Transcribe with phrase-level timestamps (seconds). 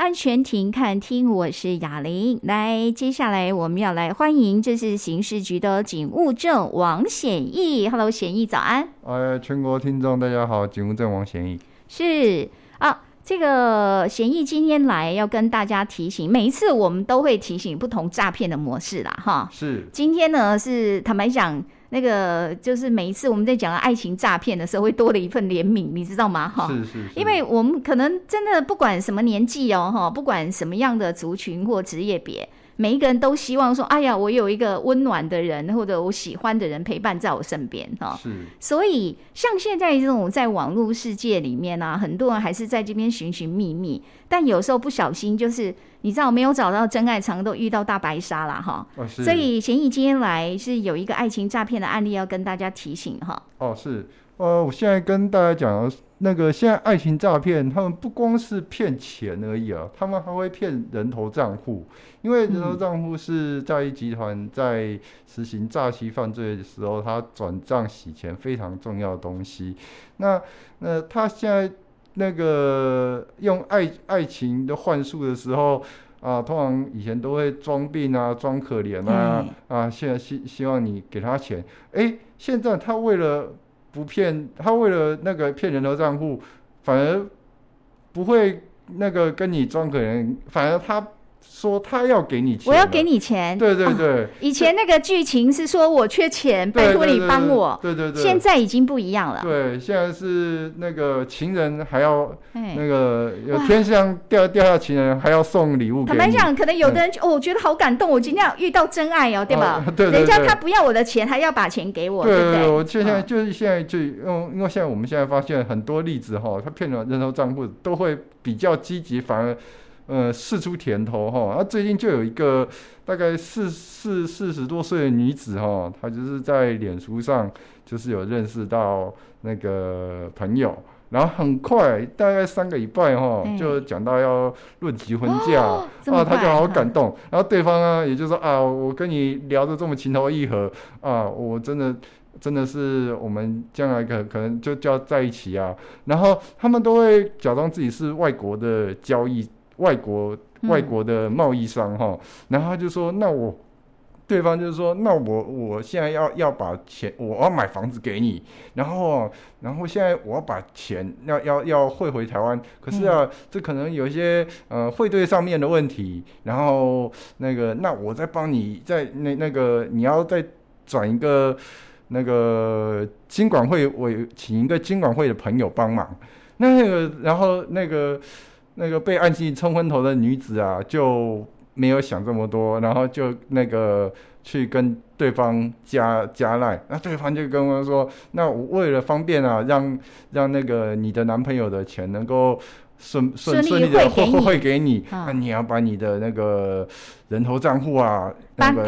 [0.00, 2.40] 安全庭看听，我是雅玲。
[2.44, 7.86] 来，接下来我们要来欢迎，这是刑事局的警务证王显义。
[7.86, 8.88] Hello，显义早安。
[9.04, 11.60] 哎，全国听众大家好，警务证王显义。
[11.86, 19.50] 是啊，这个显义今天来要跟大家提醒，每一次我们都会提醒不同诈骗的模式啦，哈。
[19.52, 19.86] 是。
[19.92, 21.62] 今天呢，是坦白讲。
[21.90, 26.48] 那个就是每一次我们在讲爱情诈骗的时候，会多了一份怜悯，你知道吗？
[26.48, 27.10] 哈，是是，是。
[27.16, 32.48] 因为我们可能真的不管什么年纪哦，哈，不管什么样的族群或职业别。
[32.80, 38.30] 每一个人都希望说：“哎呀，我有一个温暖的人，或者我喜欢的人陪伴在我身边。”哈，是。
[38.58, 48.86] 所以，像现在这种在网络世界里面啊，很多人还是在这边寻寻觅觅，但有时候不小心，就是你知道没有找到真爱，常常都遇到大白鲨了哈。
[48.96, 49.24] 哦，是。
[49.24, 53.42] 所以，贤义今天来是有一个爱情诈骗的案例要跟大家提醒哈。
[53.58, 54.08] 哦，是。
[54.40, 55.92] 呃，我现在跟大家讲。
[56.22, 61.86] 那个现在爱情诈骗，他们不光是骗钱而已啊，他们还会骗人头账户，
[62.20, 69.74] 因为人头账户是诈骗集团在实行诈欺犯罪的时候，他转账洗钱非常重要的东西。
[70.18, 70.40] 那
[70.80, 71.72] 那他现在
[72.14, 75.82] 那个用爱爱情的幻术的时候
[76.20, 83.54] 啊，通常以前都会装病啊，装可怜啊，啊，现在希希望你给他钱，哎，现在他为了
[83.92, 86.42] 不骗他，为了那个骗人头账户，
[86.82, 87.26] 反而
[88.12, 91.06] 不会那个跟你装可怜，反而他。
[91.42, 93.58] 说他要给你钱，我要给你钱。
[93.58, 97.78] 对对对，啊、以前那个剧情是说我缺钱，拜托你帮我。
[97.82, 99.40] 对对对，现在已经不一样了。
[99.42, 106.04] 对，现在是那个情人还要那个有天上掉掉下情人还要送礼物。
[106.06, 109.82] 坦白讲，可能有的人哦，我觉得好感动，我今天要遇到真爱哦，对吧？
[109.84, 112.68] 啊、对，对，对，人家他不要我的钱，还要把钱给我，对不对？
[112.68, 119.56] 我现在就是现在就用，因为现在我们现在发现很多例子哈，他骗了人头账户都会比较积极，反而。
[120.10, 122.68] 呃，试出甜头哈，啊，最近就有一个
[123.04, 127.48] 大概四四四十多岁的女子哈，她就是在脸书上
[127.86, 130.76] 就是有认识到那个朋友，
[131.10, 135.88] 然后很快大概三个礼拜哈，就讲到要论及婚嫁，啊，
[136.24, 140.68] 她就好感动，然后对方呢，也就是说啊，我跟你聊得这么情投意合
[141.02, 141.94] 啊，我真的
[142.40, 145.72] 真的是我们将来可可能就就要在一起啊，
[146.06, 149.48] 然后他们都会假装自己是外国的交易。
[149.80, 153.58] 外国外国的贸易商哈、嗯，然后他就说：“那我
[154.26, 158.42] 对方就是说，那我我现在要要把钱，我要买房子给你，
[158.74, 159.28] 然后
[159.62, 170.44] 然后现在我要把钱要要要汇回台湾，可是啊，嗯、这可能有一些呃汇兑上面的问题，然后那个那我再帮你再那那个你要再
[170.86, 171.56] 转一个
[172.08, 176.14] 那个金管会，我请一个金管会的朋友帮忙，
[176.58, 178.20] 那个然后那个。”
[178.74, 189.98] 那个被暗器冲昏头的女子啊，就没有想这么多，然后就那个去跟对方加加赖，那对方就跟我说：“那我为了方便啊，让
[190.32, 192.58] 让那个你的男朋友的钱能够
[192.98, 196.86] 顺顺顺利的汇汇给你，那你要把你的那个
[197.28, 198.82] 人头账户啊，那个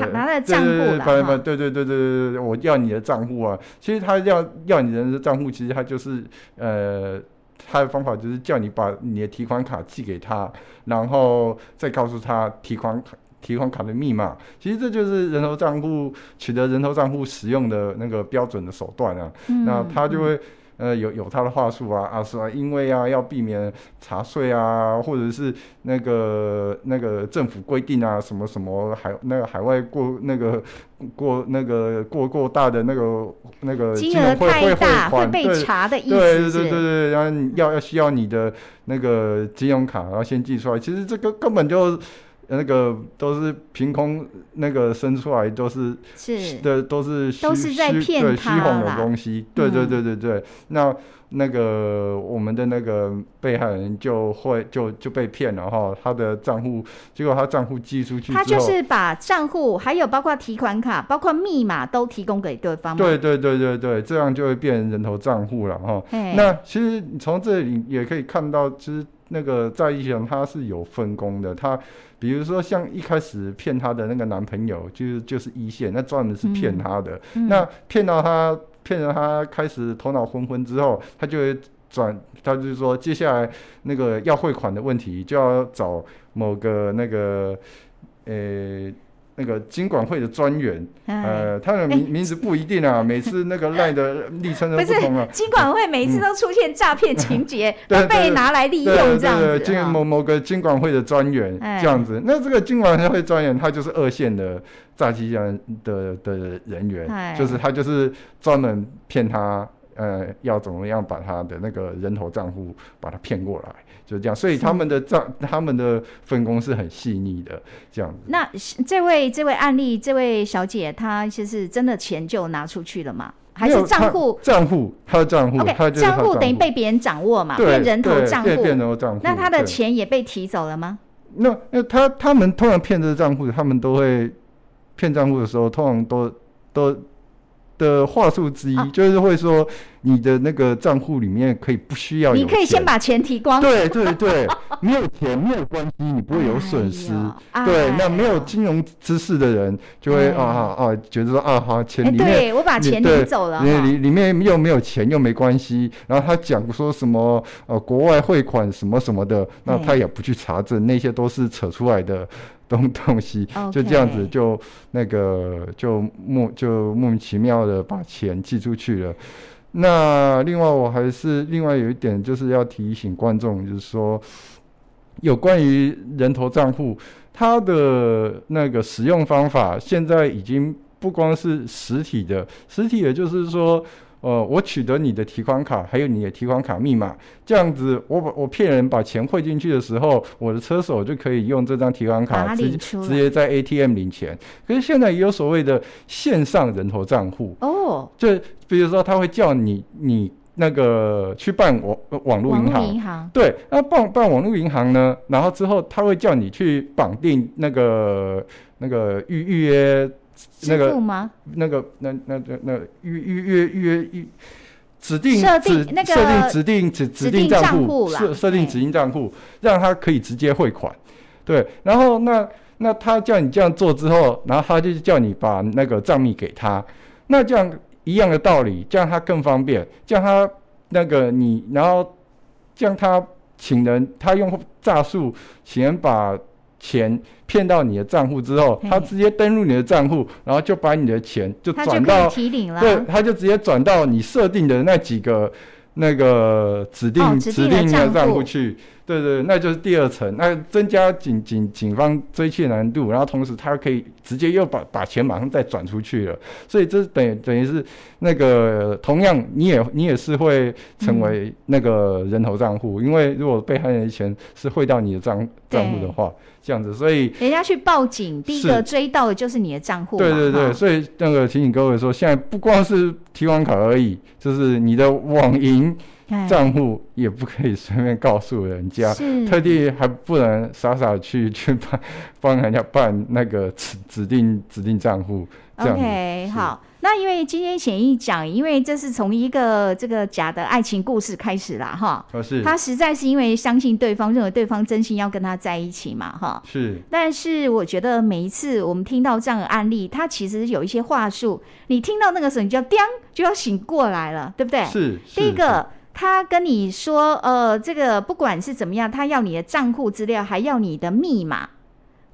[1.38, 3.58] 对对对对对对对，我要你的账户啊。
[3.80, 6.24] 其实他要要你的账户，其实他就是
[6.56, 7.20] 呃。”
[7.70, 10.50] 他的方法就是叫你把你的提款卡寄给他，
[10.84, 14.36] 然后再告诉他提款卡提款卡的密码。
[14.58, 19.32] 其实这就是人头账户取得人头账户使用的那个标准的手段啊。
[19.48, 20.40] 嗯、那他就会。
[20.82, 30.60] 呃，有有他的话术啊，啊是啊，因为啊要避免查税啊，或者是那个那个政府规定啊，什么什么海那个海外过那个
[31.14, 38.52] 过那个过过大的那个那个金额太大会被查的意思，对对对对对，然后要要需要你的
[38.86, 41.96] 那个金融卡，然后先寄出来，其实这个根本就。
[42.54, 47.74] 那个都是凭空那个生出来，都是是的，都是虚虚
[48.20, 49.46] 对虚晃的东西。
[49.54, 50.94] 对对对对对，那
[51.30, 56.84] 那个我们的那个被害人就会就就被骗了哈，他的账户
[57.14, 62.94] 结果他账户寄出去，他就是把账户还有包括提款卡、包括密码都提供给对方。
[62.94, 66.02] 对对对对对，这样就会变成人头账户了哈。
[66.10, 71.80] 那其实你从这里也可以看到，其实那个在一人他是有分工的，他。
[72.22, 77.16] 比如说，像一开始骗她的那个男朋友，就是就是一线，那专门是骗她的。
[77.34, 81.58] 嗯嗯、那骗到她，骗到她开始头脑昏昏之后，她就会
[81.90, 83.50] 转，她就是说，接下来
[83.82, 86.04] 那个要汇款的问题，就要找
[86.34, 87.58] 某个那个，
[88.26, 88.88] 呃，
[89.34, 95.26] 那个金管会的专员，哎、呃，他的名名字不一定啊，哎、每次那个赖的 昵称都不同啊。
[95.32, 97.74] 金管会每次都出现诈骗情节，
[98.08, 99.58] 被拿来利用这样子。
[99.60, 104.62] 金某某个金管会的专员这样子，哎、那这个金管会专员他就是二线的
[104.96, 109.68] 诈欺人的的人员，哎、就是他就是专门骗他。
[109.94, 113.74] 呃，要怎么样把他的那个人头账户把他骗过来，
[114.06, 114.34] 就是这样。
[114.34, 117.60] 所以他们的账，他们的分工是很细腻的，
[117.90, 118.18] 这样子。
[118.26, 118.48] 那
[118.86, 123.32] 这位这位案例，这位小姐，她其实真的钱就拿出去了吗？
[123.52, 124.38] 还是账户？
[124.42, 125.58] 账户，她的账户。
[125.58, 127.56] OK，账户等于被别人掌握嘛？
[127.56, 129.20] 变人头账户，变人头账户。
[129.22, 130.98] 那他的钱也被提走了吗？
[131.34, 134.32] 那那他他们通常骗这个账户，他们都会
[134.96, 136.32] 骗账户的时候，通常都
[136.72, 136.96] 都。
[137.82, 139.66] 的话术之一、啊、就是会说，
[140.02, 143.60] 你的那个账户里面可以不需要，你可以先把钱提光。
[143.60, 144.46] 对对对，
[144.80, 147.12] 没有钱没有关系，你不会有损失。
[147.50, 155.90] 哎、对，哎、那没有金融知识的人就会、哎、啊啊啊，觉得说啊好钱里面，哎、对我把钱领走了，里里里面又没有钱又没关系。
[156.06, 162.28] 然后他讲说什么呃国外汇款什么什么的，那他也不去查证，那些都是扯出来的。
[162.76, 164.58] 东 东西就这样子，就
[164.92, 169.14] 那个就莫就莫名其妙的把钱寄出去了。
[169.72, 174.20] 那另外我还是另外有一点就是要提醒观众，就是说
[175.20, 176.96] 有关于人头账户，
[177.32, 183.84] 它的那个使用方法现在已经不光是实体的，实体也就是说。
[184.22, 187.14] 呃，我取得你的提款卡，还有你的提款卡密码，
[187.44, 194.38] 这样子我把我骗人把钱汇进去的时候，我的车手就可以用这张提款卡直接直接在 ATM 领钱。
[194.66, 198.28] 可是现在也有所谓的线上人头账户哦，就
[198.68, 208.46] 比如说他会叫你你那个去办网网络银行，银行对，那办办网络银行呢，然后之后他会叫你去绑定那个
[208.78, 210.08] 那个预预约。
[210.62, 210.94] 那个
[211.54, 214.28] 那个那那那那预预约预约预
[215.00, 220.94] 指定设定那个设定指定指指定账户设设定指定账户，让他可以直接汇款。
[221.44, 222.48] 对，然后那
[222.78, 226.84] 那他叫你这样做之后，然后他就叫你把那个账密给他。
[227.26, 227.72] 那这样
[228.04, 229.86] 一样的道理，这样他更方便。
[230.06, 230.48] 这样他
[230.90, 232.16] 那个你，然后
[232.74, 233.24] 这样他
[233.58, 235.34] 请人，他用诈术
[235.64, 236.38] 请人把。
[236.82, 242.28] 钱骗到你的账户之后，他直接登录你的账户，然后就把你的钱就转到，
[242.80, 245.50] 对，他就直接转到你设定的那几个
[245.94, 248.76] 那个指定、哦、指定的账户去。
[249.20, 256.38] 对对，那就是第二层，那增加警警警方追窃难度，然后同时他可以直接又把把钱马上再转出去了，
[256.68, 257.84] 所以这等于等于是
[258.20, 270.16] 那个同样你也你也是会成为那个人头账户，嗯、因为如果被害人的钱是汇到你的账账户的话，这样子，所以人家去报警，第一个追到的就是你的账户。
[270.16, 275.96] 对对对，所以那个提醒各位说，现在不光是提款卡而已，就是你的网银。
[276.48, 279.12] 账户也不可以随便告诉人家，
[279.48, 282.00] 特地还不能傻傻去 去办
[282.40, 285.46] 帮人家办那个指指定指定账户。
[285.76, 297.00] OK，好，那因为今天显义讲，因为这是从一个这个假的爱情故事开始啦，哈，是，他实在是因为相信对方，认为对方真心要跟他在一起嘛，哈，是。
[297.10, 302.98] 但是我觉得每一次我们听到这样的案例，他其实有一些话术，你听到那个时候，你就要叮，
[303.32, 304.84] 就要醒过来了，对不对？
[304.84, 305.18] 是。
[305.34, 305.84] 第一个。
[306.14, 311.68] 他跟你说，呃，这个不管是怎么样，他要你的账户资料，还要你的密码，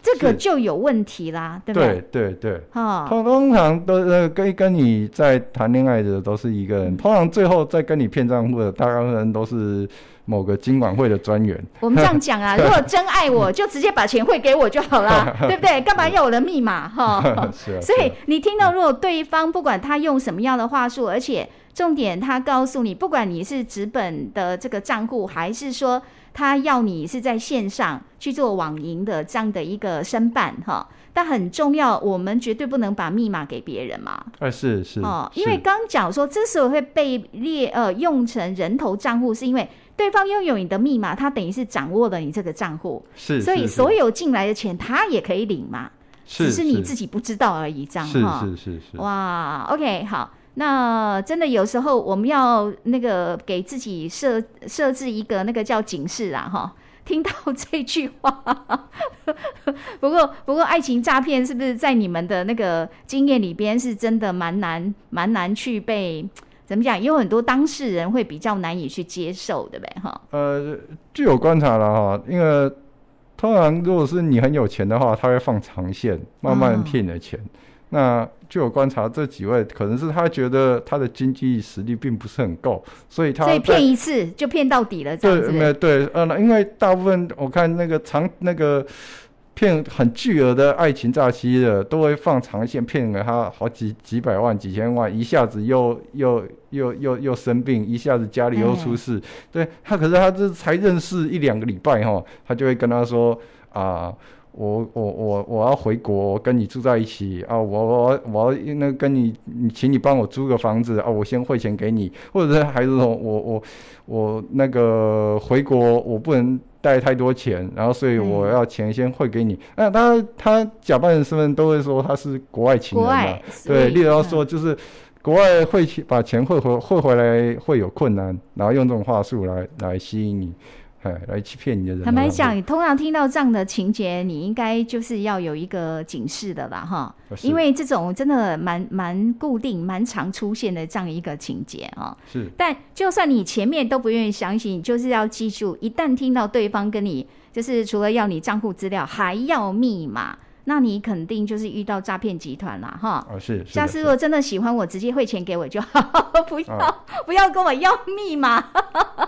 [0.02, 2.00] 这个就有问题啦，对不对？
[2.10, 9.88] 对对对，哈、哦，通通常都呃跟跟你在谈恋爱的都是一个人，通常最后再跟你骗账户的大部分人都是
[10.28, 11.58] 某个金管会的专员。
[11.80, 15.80] 我们这样讲啊， 如果真爱我，就直接把钱汇给我就好了， 对不对？
[15.80, 16.86] 干嘛要我的密码？
[16.86, 17.80] 哈、哦， 是啊。
[17.80, 21.48] 所以你听到，如果对方不管他用什么样的话术，而且。
[21.74, 26.02] 重点，他告诉你，不管你是纸本的这个账户，还是说
[26.34, 34.20] 他要你是在线上去做网银的这样的一个申办，哈，但很重要，我们绝对不能把密码给别人嘛。
[34.40, 39.68] 哎，是是哦，因为刚讲说，之所以会被列呃用成人头账户，是因为
[39.98, 45.90] 对方拥有你的密码，他等于是掌握了你这个账户，是，所以所有进来的钱他也可以领嘛，
[46.24, 48.80] 是，只是你自己不知道而已，这样哈，是是是。
[48.92, 50.30] 是，哇，OK，好。
[50.54, 56.72] 那真的有时候我们要那个给自己设设置一个那个叫警示啊哈，
[57.04, 58.30] 听到这句话。
[60.00, 66.28] 不过不过爱情诈骗是不是在你们的那个经验里边是真的蛮难蛮难去被
[66.68, 67.02] 怎么讲？
[67.02, 70.20] 有很多当事人会比较难以去接受，对不对哈？
[70.32, 70.76] 呃，
[71.14, 72.70] 据我观察了哈，因为
[73.38, 77.40] 通常如果是你很有钱的话，他会放长线，慢慢骗你的钱。
[77.40, 77.48] 哦、
[77.88, 85.50] 那据我观察，这几位可能是他觉得他的经济实力并不是很够，所以他所以骗一次就骗到底了，这样子。
[85.50, 88.86] 对，对，呃，因为大部分我看那个长那个。
[89.58, 99.16] 骗很巨额的爱情诈欺的，都会放长线骗了他好几几百万、几千万，一下子又又又又又生病，一下子家里又出事。
[99.16, 103.36] 嗯、对他，可是他这才认识一两个礼拜哈，他就会跟他说
[103.70, 104.14] 啊，
[104.52, 113.62] 我我我我要回国跟你住在一起啊，我我我要那跟你你请你帮我租个房子啊，我先汇钱给你，或者是还是说我我
[114.06, 116.60] 我那个回国我不能。
[116.88, 119.58] 带太多钱，然后所以我要钱先汇给你。
[119.76, 123.38] 嗯、那他他假扮的身份都会说他是国外情人嘛？
[123.66, 124.76] 对，例如说就是
[125.20, 130.52] 国外汇钱把钱汇回汇回来会有困难，然后用这种话术来来吸引你。
[131.08, 132.04] 哎，来欺骗你的人。
[132.04, 137.14] 坦白讲，你通常听到这样的情节，你应该就是要有一个警示的啦，哈。
[137.42, 142.16] 因为这种真的蛮蛮固定、蛮常出现的这样一个情节啊。
[142.30, 142.48] 是。
[142.56, 150.36] 但就算你前面都不愿意相信，就是要记住，一旦听到对方跟你，就是除了要你账户资料，还要密码。
[150.68, 153.26] 那你肯定就是遇到诈骗集团啦哈。
[153.26, 153.64] 啊，是。
[153.64, 156.00] 下次如果真的喜欢我，直接汇钱给我就好，
[156.46, 156.94] 不要、哦、
[157.24, 158.62] 不要跟我要密码。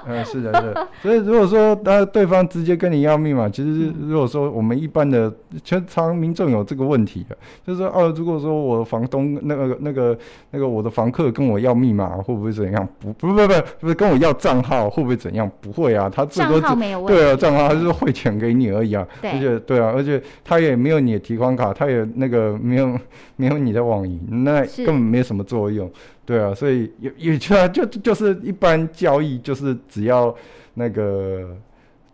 [0.06, 0.88] 嗯， 是的，是的。
[1.00, 5.32] 所以如果说那对方直接跟你要密码，其实如果说我们一般的
[5.64, 7.34] 全常民众有这个问题的，
[7.66, 10.18] 就是说哦，如果说我的房东那个那个
[10.50, 12.86] 那个我的房客跟我要密码，会不会怎样？
[12.98, 15.50] 不不不不不是跟我要账号，会不会怎样？
[15.62, 17.18] 不会啊，他最多账号没有问题。
[17.18, 19.06] 对啊，账号他就是汇钱给你而已啊。
[19.22, 19.30] 对。
[19.30, 21.29] 而且对啊，而且他也没有你的。
[21.30, 22.98] 提款卡，它也那个没有
[23.36, 25.88] 没有你的网银，那根本没有什么作用，
[26.26, 30.34] 对啊，所以也也 就就就是一般交易，就是只要
[30.74, 31.56] 那个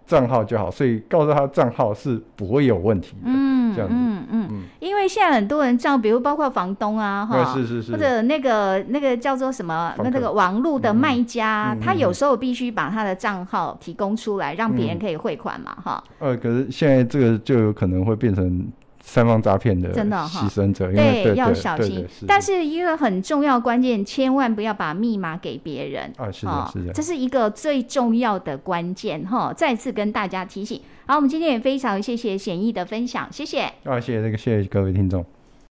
[0.06, 4.48] 账号就好，所以告诉他账号是不会有问题的，嗯，这样子，嗯嗯。
[4.50, 18.68] 嗯，因为现在很多人账，比如包括房东啊，哈，是是是，或者那个那个叫做什么，那那个网络的卖家，他有时候必须把他的账号提供出来，让别人可以汇款嘛，哈，呃，可是现在这个就有可能会变成。
[19.08, 22.04] 三方诈骗的真的牺牲者，因为对，对要小心。
[22.26, 26.30] 但是一个很重要关键，千万不要把密码给别人啊！
[26.30, 29.52] 是的，是的，这是一个最重要的关键哈！
[29.56, 30.80] 再次跟大家提醒。
[31.06, 33.60] 好，我们今天也非常谢谢显毅的分享，谢谢。
[33.84, 35.24] 啊，谢谢这个，谢谢各位听众。